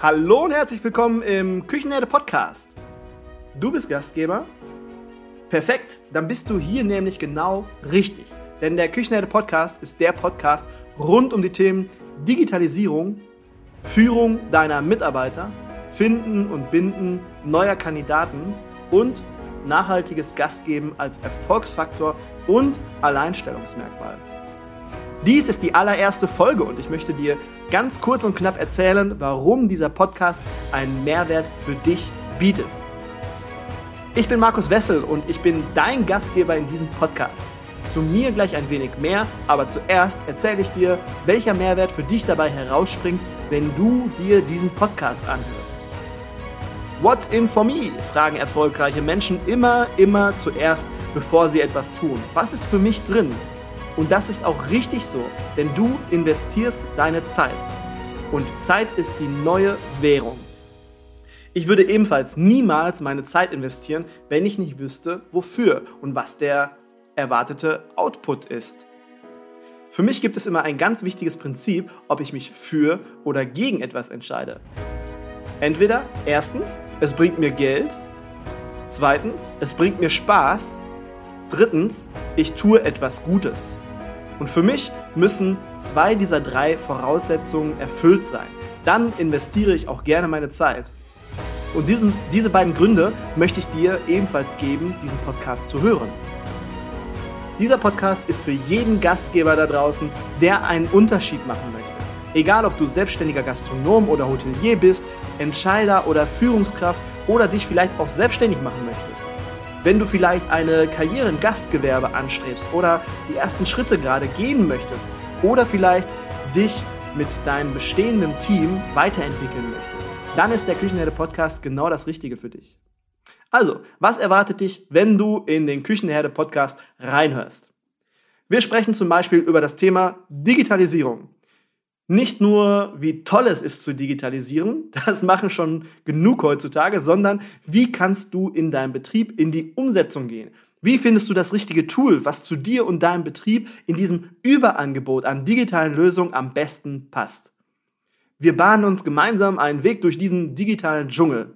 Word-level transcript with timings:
Hallo 0.00 0.44
und 0.44 0.52
herzlich 0.52 0.84
willkommen 0.84 1.22
im 1.22 1.66
Küchenherde 1.66 2.06
Podcast. 2.06 2.68
Du 3.58 3.72
bist 3.72 3.88
Gastgeber? 3.88 4.44
Perfekt, 5.50 5.98
dann 6.12 6.28
bist 6.28 6.48
du 6.48 6.60
hier 6.60 6.84
nämlich 6.84 7.18
genau 7.18 7.66
richtig. 7.90 8.26
Denn 8.60 8.76
der 8.76 8.90
Küchenherde 8.90 9.26
Podcast 9.26 9.82
ist 9.82 9.98
der 9.98 10.12
Podcast 10.12 10.64
rund 11.00 11.32
um 11.32 11.42
die 11.42 11.50
Themen 11.50 11.90
Digitalisierung, 12.28 13.20
Führung 13.82 14.38
deiner 14.52 14.82
Mitarbeiter, 14.82 15.50
Finden 15.90 16.46
und 16.46 16.70
Binden 16.70 17.18
neuer 17.44 17.74
Kandidaten 17.74 18.54
und 18.92 19.20
nachhaltiges 19.66 20.32
Gastgeben 20.36 20.92
als 20.96 21.18
Erfolgsfaktor 21.24 22.14
und 22.46 22.76
Alleinstellungsmerkmal. 23.02 24.16
Dies 25.26 25.48
ist 25.48 25.64
die 25.64 25.74
allererste 25.74 26.28
Folge 26.28 26.62
und 26.62 26.78
ich 26.78 26.90
möchte 26.90 27.12
dir 27.12 27.36
ganz 27.72 28.00
kurz 28.00 28.22
und 28.22 28.36
knapp 28.36 28.56
erzählen, 28.58 29.16
warum 29.18 29.68
dieser 29.68 29.88
Podcast 29.88 30.40
einen 30.70 31.02
Mehrwert 31.02 31.46
für 31.66 31.74
dich 31.74 32.08
bietet. 32.38 32.68
Ich 34.14 34.28
bin 34.28 34.38
Markus 34.38 34.70
Wessel 34.70 35.02
und 35.02 35.28
ich 35.28 35.40
bin 35.40 35.64
dein 35.74 36.06
Gastgeber 36.06 36.56
in 36.56 36.68
diesem 36.68 36.86
Podcast. 36.88 37.34
Zu 37.92 38.00
mir 38.00 38.30
gleich 38.30 38.54
ein 38.54 38.70
wenig 38.70 38.90
mehr, 39.00 39.26
aber 39.48 39.68
zuerst 39.68 40.20
erzähle 40.28 40.60
ich 40.60 40.68
dir, 40.68 40.98
welcher 41.26 41.54
Mehrwert 41.54 41.90
für 41.90 42.04
dich 42.04 42.24
dabei 42.24 42.48
herausspringt, 42.48 43.20
wenn 43.50 43.74
du 43.76 44.08
dir 44.20 44.40
diesen 44.40 44.70
Podcast 44.70 45.22
anhörst. 45.24 45.74
What's 47.02 47.26
in 47.28 47.48
for 47.48 47.64
me? 47.64 47.90
fragen 48.12 48.36
erfolgreiche 48.36 49.02
Menschen 49.02 49.40
immer, 49.46 49.88
immer 49.96 50.36
zuerst, 50.38 50.86
bevor 51.12 51.48
sie 51.48 51.60
etwas 51.60 51.92
tun. 51.94 52.22
Was 52.34 52.52
ist 52.52 52.64
für 52.66 52.78
mich 52.78 53.04
drin? 53.04 53.32
Und 53.98 54.12
das 54.12 54.28
ist 54.30 54.44
auch 54.44 54.70
richtig 54.70 55.04
so, 55.04 55.18
denn 55.56 55.68
du 55.74 55.98
investierst 56.12 56.84
deine 56.96 57.28
Zeit. 57.30 57.50
Und 58.30 58.46
Zeit 58.60 58.86
ist 58.96 59.12
die 59.18 59.26
neue 59.26 59.76
Währung. 60.00 60.38
Ich 61.52 61.66
würde 61.66 61.82
ebenfalls 61.82 62.36
niemals 62.36 63.00
meine 63.00 63.24
Zeit 63.24 63.52
investieren, 63.52 64.04
wenn 64.28 64.46
ich 64.46 64.56
nicht 64.56 64.78
wüsste, 64.78 65.22
wofür 65.32 65.82
und 66.00 66.14
was 66.14 66.38
der 66.38 66.76
erwartete 67.16 67.82
Output 67.96 68.44
ist. 68.44 68.86
Für 69.90 70.04
mich 70.04 70.20
gibt 70.20 70.36
es 70.36 70.46
immer 70.46 70.62
ein 70.62 70.78
ganz 70.78 71.02
wichtiges 71.02 71.36
Prinzip, 71.36 71.90
ob 72.06 72.20
ich 72.20 72.32
mich 72.32 72.52
für 72.52 73.00
oder 73.24 73.44
gegen 73.44 73.80
etwas 73.80 74.10
entscheide. 74.10 74.60
Entweder 75.58 76.04
erstens, 76.24 76.78
es 77.00 77.14
bringt 77.14 77.40
mir 77.40 77.50
Geld, 77.50 77.90
zweitens, 78.90 79.52
es 79.58 79.74
bringt 79.74 79.98
mir 79.98 80.10
Spaß, 80.10 80.78
drittens, 81.50 82.06
ich 82.36 82.52
tue 82.52 82.80
etwas 82.84 83.24
Gutes. 83.24 83.76
Und 84.38 84.48
für 84.48 84.62
mich 84.62 84.92
müssen 85.14 85.56
zwei 85.80 86.14
dieser 86.14 86.40
drei 86.40 86.78
Voraussetzungen 86.78 87.78
erfüllt 87.80 88.26
sein. 88.26 88.46
Dann 88.84 89.12
investiere 89.18 89.74
ich 89.74 89.88
auch 89.88 90.04
gerne 90.04 90.28
meine 90.28 90.50
Zeit. 90.50 90.84
Und 91.74 91.88
diesen, 91.88 92.12
diese 92.32 92.48
beiden 92.48 92.74
Gründe 92.74 93.12
möchte 93.36 93.60
ich 93.60 93.66
dir 93.66 93.98
ebenfalls 94.08 94.48
geben, 94.58 94.94
diesen 95.02 95.18
Podcast 95.18 95.68
zu 95.68 95.82
hören. 95.82 96.08
Dieser 97.58 97.76
Podcast 97.76 98.22
ist 98.28 98.42
für 98.42 98.52
jeden 98.52 99.00
Gastgeber 99.00 99.56
da 99.56 99.66
draußen, 99.66 100.08
der 100.40 100.64
einen 100.64 100.86
Unterschied 100.86 101.44
machen 101.46 101.72
möchte. 101.72 101.88
Egal, 102.34 102.64
ob 102.64 102.78
du 102.78 102.86
selbstständiger 102.86 103.42
Gastronom 103.42 104.08
oder 104.08 104.28
Hotelier 104.28 104.76
bist, 104.76 105.04
Entscheider 105.38 106.06
oder 106.06 106.26
Führungskraft 106.26 107.00
oder 107.26 107.48
dich 107.48 107.66
vielleicht 107.66 107.98
auch 107.98 108.08
selbstständig 108.08 108.62
machen 108.62 108.84
möchtest. 108.86 109.27
Wenn 109.84 110.00
du 110.00 110.06
vielleicht 110.06 110.50
eine 110.50 110.88
Karriere 110.88 111.28
im 111.28 111.38
Gastgewerbe 111.38 112.12
anstrebst 112.12 112.66
oder 112.72 113.00
die 113.28 113.36
ersten 113.36 113.64
Schritte 113.64 113.96
gerade 113.96 114.26
gehen 114.26 114.66
möchtest 114.66 115.08
oder 115.42 115.64
vielleicht 115.64 116.08
dich 116.54 116.82
mit 117.16 117.28
deinem 117.44 117.72
bestehenden 117.72 118.36
Team 118.40 118.80
weiterentwickeln 118.94 119.70
möchtest, 119.70 120.36
dann 120.36 120.50
ist 120.50 120.66
der 120.66 120.74
Küchenherde 120.74 121.12
Podcast 121.12 121.62
genau 121.62 121.88
das 121.90 122.08
Richtige 122.08 122.36
für 122.36 122.50
dich. 122.50 122.76
Also, 123.52 123.80
was 124.00 124.18
erwartet 124.18 124.60
dich, 124.60 124.84
wenn 124.90 125.16
du 125.16 125.44
in 125.46 125.68
den 125.68 125.84
Küchenherde 125.84 126.28
Podcast 126.28 126.76
reinhörst? 126.98 127.68
Wir 128.48 128.60
sprechen 128.60 128.94
zum 128.94 129.08
Beispiel 129.08 129.38
über 129.38 129.60
das 129.60 129.76
Thema 129.76 130.18
Digitalisierung 130.28 131.30
nicht 132.08 132.40
nur, 132.40 132.94
wie 132.98 133.22
toll 133.22 133.46
es 133.46 133.60
ist 133.60 133.82
zu 133.82 133.94
digitalisieren, 133.94 134.90
das 135.06 135.22
machen 135.22 135.50
schon 135.50 135.84
genug 136.04 136.42
heutzutage, 136.42 137.00
sondern 137.00 137.42
wie 137.66 137.92
kannst 137.92 138.34
du 138.34 138.48
in 138.48 138.70
deinem 138.70 138.92
Betrieb 138.92 139.38
in 139.38 139.52
die 139.52 139.72
Umsetzung 139.74 140.26
gehen? 140.26 140.50
Wie 140.80 140.98
findest 140.98 141.28
du 141.28 141.34
das 141.34 141.52
richtige 141.52 141.86
Tool, 141.86 142.24
was 142.24 142.44
zu 142.44 142.56
dir 142.56 142.86
und 142.86 143.02
deinem 143.02 143.24
Betrieb 143.24 143.68
in 143.86 143.96
diesem 143.96 144.30
Überangebot 144.42 145.24
an 145.24 145.44
digitalen 145.44 145.94
Lösungen 145.94 146.34
am 146.34 146.54
besten 146.54 147.08
passt? 147.10 147.52
Wir 148.38 148.56
bahnen 148.56 148.84
uns 148.84 149.02
gemeinsam 149.02 149.58
einen 149.58 149.82
Weg 149.82 150.00
durch 150.02 150.16
diesen 150.16 150.54
digitalen 150.54 151.08
Dschungel. 151.08 151.54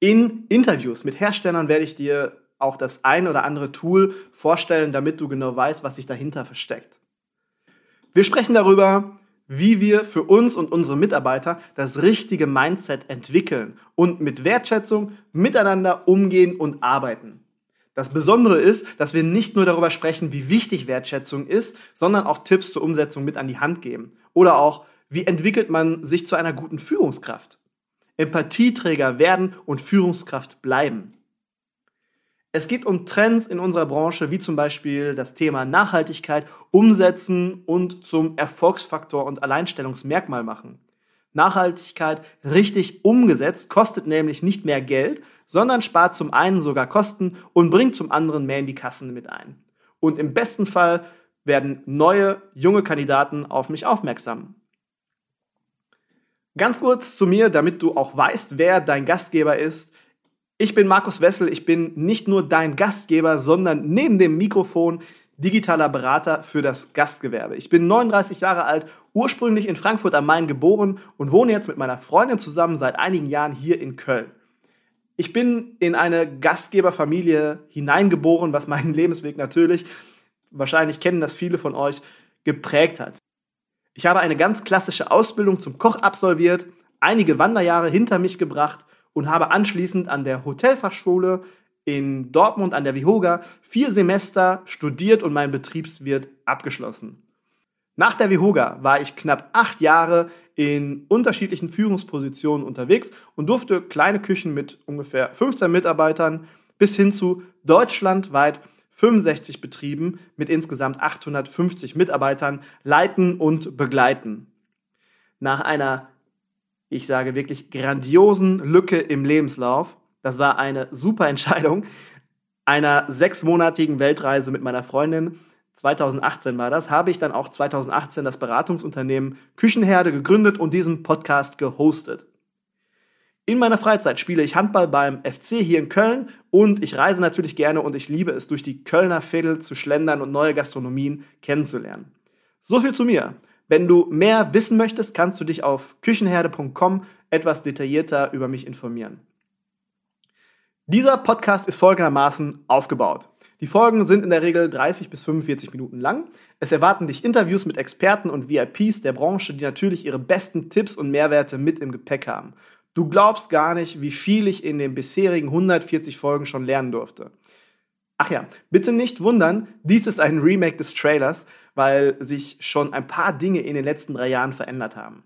In 0.00 0.46
Interviews 0.48 1.04
mit 1.04 1.20
Herstellern 1.20 1.68
werde 1.68 1.84
ich 1.84 1.94
dir 1.94 2.36
auch 2.58 2.76
das 2.76 3.04
ein 3.04 3.28
oder 3.28 3.44
andere 3.44 3.70
Tool 3.70 4.14
vorstellen, 4.32 4.92
damit 4.92 5.20
du 5.20 5.28
genau 5.28 5.54
weißt, 5.54 5.84
was 5.84 5.96
sich 5.96 6.06
dahinter 6.06 6.44
versteckt. 6.44 6.98
Wir 8.16 8.24
sprechen 8.24 8.54
darüber, 8.54 9.18
wie 9.46 9.78
wir 9.78 10.02
für 10.02 10.22
uns 10.22 10.56
und 10.56 10.72
unsere 10.72 10.96
Mitarbeiter 10.96 11.60
das 11.74 12.00
richtige 12.00 12.46
Mindset 12.46 13.10
entwickeln 13.10 13.78
und 13.94 14.22
mit 14.22 14.42
Wertschätzung 14.42 15.12
miteinander 15.34 16.08
umgehen 16.08 16.56
und 16.56 16.82
arbeiten. 16.82 17.40
Das 17.92 18.08
Besondere 18.08 18.58
ist, 18.58 18.86
dass 18.96 19.12
wir 19.12 19.22
nicht 19.22 19.54
nur 19.54 19.66
darüber 19.66 19.90
sprechen, 19.90 20.32
wie 20.32 20.48
wichtig 20.48 20.86
Wertschätzung 20.86 21.46
ist, 21.46 21.76
sondern 21.92 22.24
auch 22.24 22.38
Tipps 22.38 22.72
zur 22.72 22.80
Umsetzung 22.80 23.22
mit 23.22 23.36
an 23.36 23.48
die 23.48 23.58
Hand 23.58 23.82
geben. 23.82 24.12
Oder 24.32 24.56
auch, 24.56 24.86
wie 25.10 25.26
entwickelt 25.26 25.68
man 25.68 26.06
sich 26.06 26.26
zu 26.26 26.36
einer 26.36 26.54
guten 26.54 26.78
Führungskraft. 26.78 27.58
Empathieträger 28.16 29.18
werden 29.18 29.56
und 29.66 29.82
Führungskraft 29.82 30.62
bleiben. 30.62 31.12
Es 32.56 32.68
geht 32.68 32.86
um 32.86 33.04
Trends 33.04 33.46
in 33.46 33.60
unserer 33.60 33.84
Branche, 33.84 34.30
wie 34.30 34.38
zum 34.38 34.56
Beispiel 34.56 35.14
das 35.14 35.34
Thema 35.34 35.66
Nachhaltigkeit 35.66 36.46
umsetzen 36.70 37.62
und 37.66 38.06
zum 38.06 38.38
Erfolgsfaktor 38.38 39.26
und 39.26 39.42
Alleinstellungsmerkmal 39.42 40.42
machen. 40.42 40.78
Nachhaltigkeit 41.34 42.22
richtig 42.44 43.04
umgesetzt 43.04 43.68
kostet 43.68 44.06
nämlich 44.06 44.42
nicht 44.42 44.64
mehr 44.64 44.80
Geld, 44.80 45.22
sondern 45.46 45.82
spart 45.82 46.14
zum 46.14 46.32
einen 46.32 46.62
sogar 46.62 46.86
Kosten 46.86 47.36
und 47.52 47.68
bringt 47.68 47.94
zum 47.94 48.10
anderen 48.10 48.46
mehr 48.46 48.60
in 48.60 48.66
die 48.66 48.74
Kassen 48.74 49.12
mit 49.12 49.28
ein. 49.28 49.62
Und 50.00 50.18
im 50.18 50.32
besten 50.32 50.64
Fall 50.64 51.04
werden 51.44 51.82
neue, 51.84 52.40
junge 52.54 52.82
Kandidaten 52.82 53.44
auf 53.44 53.68
mich 53.68 53.84
aufmerksam. 53.84 54.54
Ganz 56.56 56.80
kurz 56.80 57.18
zu 57.18 57.26
mir, 57.26 57.50
damit 57.50 57.82
du 57.82 57.98
auch 57.98 58.16
weißt, 58.16 58.56
wer 58.56 58.80
dein 58.80 59.04
Gastgeber 59.04 59.58
ist. 59.58 59.92
Ich 60.58 60.74
bin 60.74 60.86
Markus 60.86 61.20
Wessel, 61.20 61.52
ich 61.52 61.66
bin 61.66 61.92
nicht 61.96 62.28
nur 62.28 62.48
dein 62.48 62.76
Gastgeber, 62.76 63.38
sondern 63.38 63.90
neben 63.90 64.18
dem 64.18 64.38
Mikrofon 64.38 65.02
digitaler 65.36 65.90
Berater 65.90 66.42
für 66.44 66.62
das 66.62 66.94
Gastgewerbe. 66.94 67.56
Ich 67.56 67.68
bin 67.68 67.86
39 67.86 68.40
Jahre 68.40 68.64
alt, 68.64 68.86
ursprünglich 69.12 69.68
in 69.68 69.76
Frankfurt 69.76 70.14
am 70.14 70.24
Main 70.24 70.46
geboren 70.46 70.98
und 71.18 71.30
wohne 71.30 71.52
jetzt 71.52 71.68
mit 71.68 71.76
meiner 71.76 71.98
Freundin 71.98 72.38
zusammen 72.38 72.78
seit 72.78 72.98
einigen 72.98 73.26
Jahren 73.26 73.52
hier 73.52 73.78
in 73.78 73.96
Köln. 73.96 74.30
Ich 75.18 75.34
bin 75.34 75.76
in 75.78 75.94
eine 75.94 76.38
Gastgeberfamilie 76.38 77.58
hineingeboren, 77.68 78.54
was 78.54 78.66
meinen 78.66 78.94
Lebensweg 78.94 79.36
natürlich, 79.36 79.84
wahrscheinlich 80.50 81.00
kennen 81.00 81.20
das 81.20 81.34
viele 81.34 81.58
von 81.58 81.74
euch, 81.74 82.00
geprägt 82.44 82.98
hat. 82.98 83.18
Ich 83.92 84.06
habe 84.06 84.20
eine 84.20 84.36
ganz 84.36 84.64
klassische 84.64 85.10
Ausbildung 85.10 85.60
zum 85.60 85.76
Koch 85.76 85.96
absolviert, 85.96 86.64
einige 86.98 87.38
Wanderjahre 87.38 87.90
hinter 87.90 88.18
mich 88.18 88.38
gebracht 88.38 88.86
und 89.16 89.30
habe 89.30 89.50
anschließend 89.50 90.10
an 90.10 90.24
der 90.24 90.44
Hotelfachschule 90.44 91.42
in 91.86 92.32
Dortmund 92.32 92.74
an 92.74 92.84
der 92.84 92.94
Vihoga 92.94 93.40
vier 93.62 93.90
Semester 93.90 94.60
studiert 94.66 95.22
und 95.22 95.32
meinen 95.32 95.52
Betriebswirt 95.52 96.28
abgeschlossen. 96.44 97.22
Nach 97.96 98.12
der 98.12 98.28
Vihoga 98.28 98.76
war 98.82 99.00
ich 99.00 99.16
knapp 99.16 99.48
acht 99.54 99.80
Jahre 99.80 100.28
in 100.54 101.06
unterschiedlichen 101.08 101.70
Führungspositionen 101.70 102.66
unterwegs 102.66 103.10
und 103.36 103.46
durfte 103.46 103.80
kleine 103.80 104.20
Küchen 104.20 104.52
mit 104.52 104.80
ungefähr 104.84 105.30
15 105.32 105.72
Mitarbeitern 105.72 106.46
bis 106.76 106.94
hin 106.94 107.10
zu 107.10 107.42
deutschlandweit 107.64 108.60
65 108.90 109.62
Betrieben 109.62 110.18
mit 110.36 110.50
insgesamt 110.50 111.00
850 111.00 111.96
Mitarbeitern 111.96 112.60
leiten 112.84 113.38
und 113.38 113.78
begleiten. 113.78 114.48
Nach 115.40 115.62
einer 115.62 116.10
ich 116.88 117.06
sage 117.06 117.34
wirklich, 117.34 117.70
grandiosen 117.70 118.58
Lücke 118.58 118.98
im 118.98 119.24
Lebenslauf. 119.24 119.96
Das 120.22 120.38
war 120.38 120.58
eine 120.58 120.88
super 120.90 121.28
Entscheidung 121.28 121.84
einer 122.66 123.06
sechsmonatigen 123.08 123.98
Weltreise 123.98 124.50
mit 124.50 124.60
meiner 124.60 124.82
Freundin. 124.82 125.38
2018 125.76 126.58
war 126.58 126.68
das, 126.68 126.90
habe 126.90 127.10
ich 127.10 127.18
dann 127.18 127.32
auch 127.32 127.48
2018 127.48 128.24
das 128.24 128.38
Beratungsunternehmen 128.38 129.38
Küchenherde 129.56 130.12
gegründet 130.12 130.58
und 130.58 130.74
diesen 130.74 131.02
Podcast 131.02 131.58
gehostet. 131.58 132.26
In 133.48 133.58
meiner 133.58 133.78
Freizeit 133.78 134.18
spiele 134.18 134.42
ich 134.42 134.56
Handball 134.56 134.88
beim 134.88 135.22
FC 135.22 135.58
hier 135.58 135.78
in 135.78 135.88
Köln 135.88 136.30
und 136.50 136.82
ich 136.82 136.96
reise 136.96 137.20
natürlich 137.20 137.54
gerne 137.54 137.80
und 137.80 137.94
ich 137.94 138.08
liebe 138.08 138.32
es, 138.32 138.48
durch 138.48 138.64
die 138.64 138.82
Kölner 138.82 139.20
Viertel 139.20 139.60
zu 139.60 139.76
schlendern 139.76 140.20
und 140.20 140.32
neue 140.32 140.54
Gastronomien 140.54 141.24
kennenzulernen. 141.42 142.10
So 142.60 142.80
viel 142.80 142.92
zu 142.92 143.04
mir. 143.04 143.34
Wenn 143.68 143.88
du 143.88 144.06
mehr 144.10 144.54
wissen 144.54 144.76
möchtest, 144.76 145.14
kannst 145.14 145.40
du 145.40 145.44
dich 145.44 145.64
auf 145.64 145.96
küchenherde.com 146.00 147.04
etwas 147.30 147.62
detaillierter 147.62 148.32
über 148.32 148.46
mich 148.46 148.66
informieren. 148.66 149.20
Dieser 150.86 151.16
Podcast 151.18 151.66
ist 151.66 151.76
folgendermaßen 151.76 152.64
aufgebaut. 152.68 153.28
Die 153.60 153.66
Folgen 153.66 154.06
sind 154.06 154.22
in 154.22 154.30
der 154.30 154.42
Regel 154.42 154.70
30 154.70 155.10
bis 155.10 155.22
45 155.22 155.72
Minuten 155.72 155.98
lang. 155.98 156.28
Es 156.60 156.70
erwarten 156.70 157.08
dich 157.08 157.24
Interviews 157.24 157.66
mit 157.66 157.76
Experten 157.76 158.30
und 158.30 158.48
VIPs 158.48 159.02
der 159.02 159.12
Branche, 159.12 159.54
die 159.54 159.64
natürlich 159.64 160.04
ihre 160.04 160.18
besten 160.18 160.70
Tipps 160.70 160.94
und 160.94 161.10
Mehrwerte 161.10 161.58
mit 161.58 161.80
im 161.80 161.90
Gepäck 161.90 162.28
haben. 162.28 162.52
Du 162.94 163.08
glaubst 163.08 163.50
gar 163.50 163.74
nicht, 163.74 164.00
wie 164.00 164.10
viel 164.12 164.46
ich 164.46 164.62
in 164.62 164.78
den 164.78 164.94
bisherigen 164.94 165.48
140 165.48 166.18
Folgen 166.18 166.46
schon 166.46 166.64
lernen 166.64 166.92
durfte. 166.92 167.32
Ach 168.18 168.30
ja, 168.30 168.46
bitte 168.70 168.92
nicht 168.92 169.20
wundern, 169.20 169.68
dies 169.82 170.06
ist 170.06 170.20
ein 170.20 170.38
Remake 170.38 170.76
des 170.76 170.94
Trailers, 170.94 171.44
weil 171.76 172.16
sich 172.18 172.56
schon 172.60 172.92
ein 172.92 173.06
paar 173.06 173.32
Dinge 173.32 173.60
in 173.60 173.74
den 173.74 173.84
letzten 173.84 174.14
drei 174.14 174.26
Jahren 174.26 174.52
verändert 174.52 174.96
haben. 174.96 175.22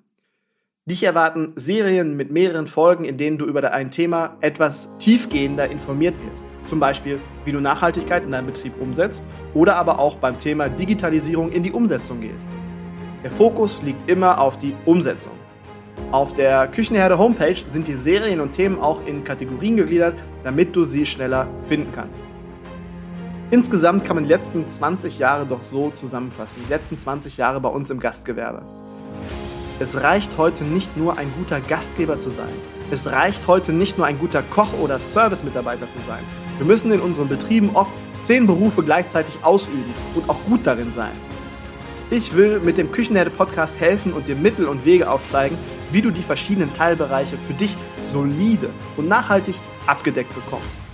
Dich 0.85 1.05
erwarten 1.05 1.53
Serien 1.57 2.17
mit 2.17 2.31
mehreren 2.33 2.67
Folgen, 2.67 3.05
in 3.05 3.17
denen 3.17 3.39
du 3.39 3.47
über 3.47 3.73
ein 3.73 3.91
Thema 3.91 4.37
etwas 4.41 4.91
tiefgehender 4.99 5.71
informiert 5.71 6.15
wirst. 6.27 6.45
Zum 6.69 6.81
Beispiel, 6.81 7.21
wie 7.45 7.53
du 7.53 7.61
Nachhaltigkeit 7.61 8.25
in 8.25 8.33
deinem 8.33 8.47
Betrieb 8.47 8.73
umsetzt 8.81 9.25
oder 9.55 9.77
aber 9.77 9.99
auch 9.99 10.17
beim 10.17 10.39
Thema 10.39 10.69
Digitalisierung 10.69 11.53
in 11.53 11.63
die 11.63 11.73
Umsetzung 11.73 12.21
gehst. 12.21 12.49
Der 13.23 13.31
Fokus 13.31 13.81
liegt 13.83 14.11
immer 14.11 14.41
auf 14.41 14.59
die 14.59 14.75
Umsetzung. 14.85 15.33
Auf 16.11 16.35
der 16.35 16.67
Küchenherde 16.67 17.19
Homepage 17.19 17.63
sind 17.69 17.87
die 17.87 17.95
Serien 17.95 18.41
und 18.41 18.53
Themen 18.53 18.81
auch 18.81 19.07
in 19.07 19.23
Kategorien 19.23 19.77
gegliedert, 19.77 20.17
damit 20.43 20.75
du 20.75 20.85
sie 20.85 21.07
schneller 21.07 21.47
finden 21.69 21.93
kannst. 21.95 22.27
Insgesamt 23.53 24.05
kann 24.05 24.15
man 24.15 24.25
die 24.25 24.31
letzten 24.31 24.69
20 24.69 25.19
Jahre 25.19 25.45
doch 25.45 25.63
so 25.63 25.91
zusammenfassen. 25.91 26.63
Die 26.65 26.71
letzten 26.73 26.97
20 26.97 27.37
Jahre 27.37 27.61
bei 27.61 27.69
uns 27.69 27.91
im 27.91 27.99
Gastgewerbe. 27.99 28.63
Es 29.81 30.01
reicht 30.01 30.39
heute 30.39 30.63
nicht 30.63 30.97
nur 30.97 31.19
ein 31.19 31.33
guter 31.37 31.61
Gastgeber 31.61 32.21
zu 32.21 32.31
sein. 32.31 32.53
Es 32.93 33.11
reicht 33.11 33.49
heute 33.49 33.73
nicht 33.73 33.99
nur 33.99 34.07
ein 34.07 34.21
guter 34.21 34.43
Koch 34.43 34.73
oder 34.81 35.01
Service-Mitarbeiter 35.01 35.87
zu 35.87 35.99
sein. 36.07 36.23
Wir 36.59 36.67
müssen 36.67 36.93
in 36.93 37.01
unseren 37.01 37.29
Betrieben 37.29 37.71
oft 37.75 37.91
zehn 38.23 38.47
Berufe 38.47 38.85
gleichzeitig 38.85 39.43
ausüben 39.43 39.95
und 40.15 40.29
auch 40.29 40.39
gut 40.49 40.61
darin 40.65 40.93
sein. 40.95 41.13
Ich 42.11 42.37
will 42.37 42.61
mit 42.61 42.79
dem 42.79 42.93
Küchenherde-Podcast 42.93 43.81
helfen 43.81 44.13
und 44.13 44.29
dir 44.29 44.37
Mittel 44.37 44.67
und 44.67 44.85
Wege 44.85 45.11
aufzeigen, 45.11 45.59
wie 45.91 46.03
du 46.03 46.13
die 46.13 46.23
verschiedenen 46.23 46.73
Teilbereiche 46.73 47.37
für 47.49 47.55
dich 47.55 47.77
solide 48.13 48.71
und 48.97 49.09
nachhaltig 49.09 49.57
abgedeckt 49.87 50.33
bekommst. 50.37 50.90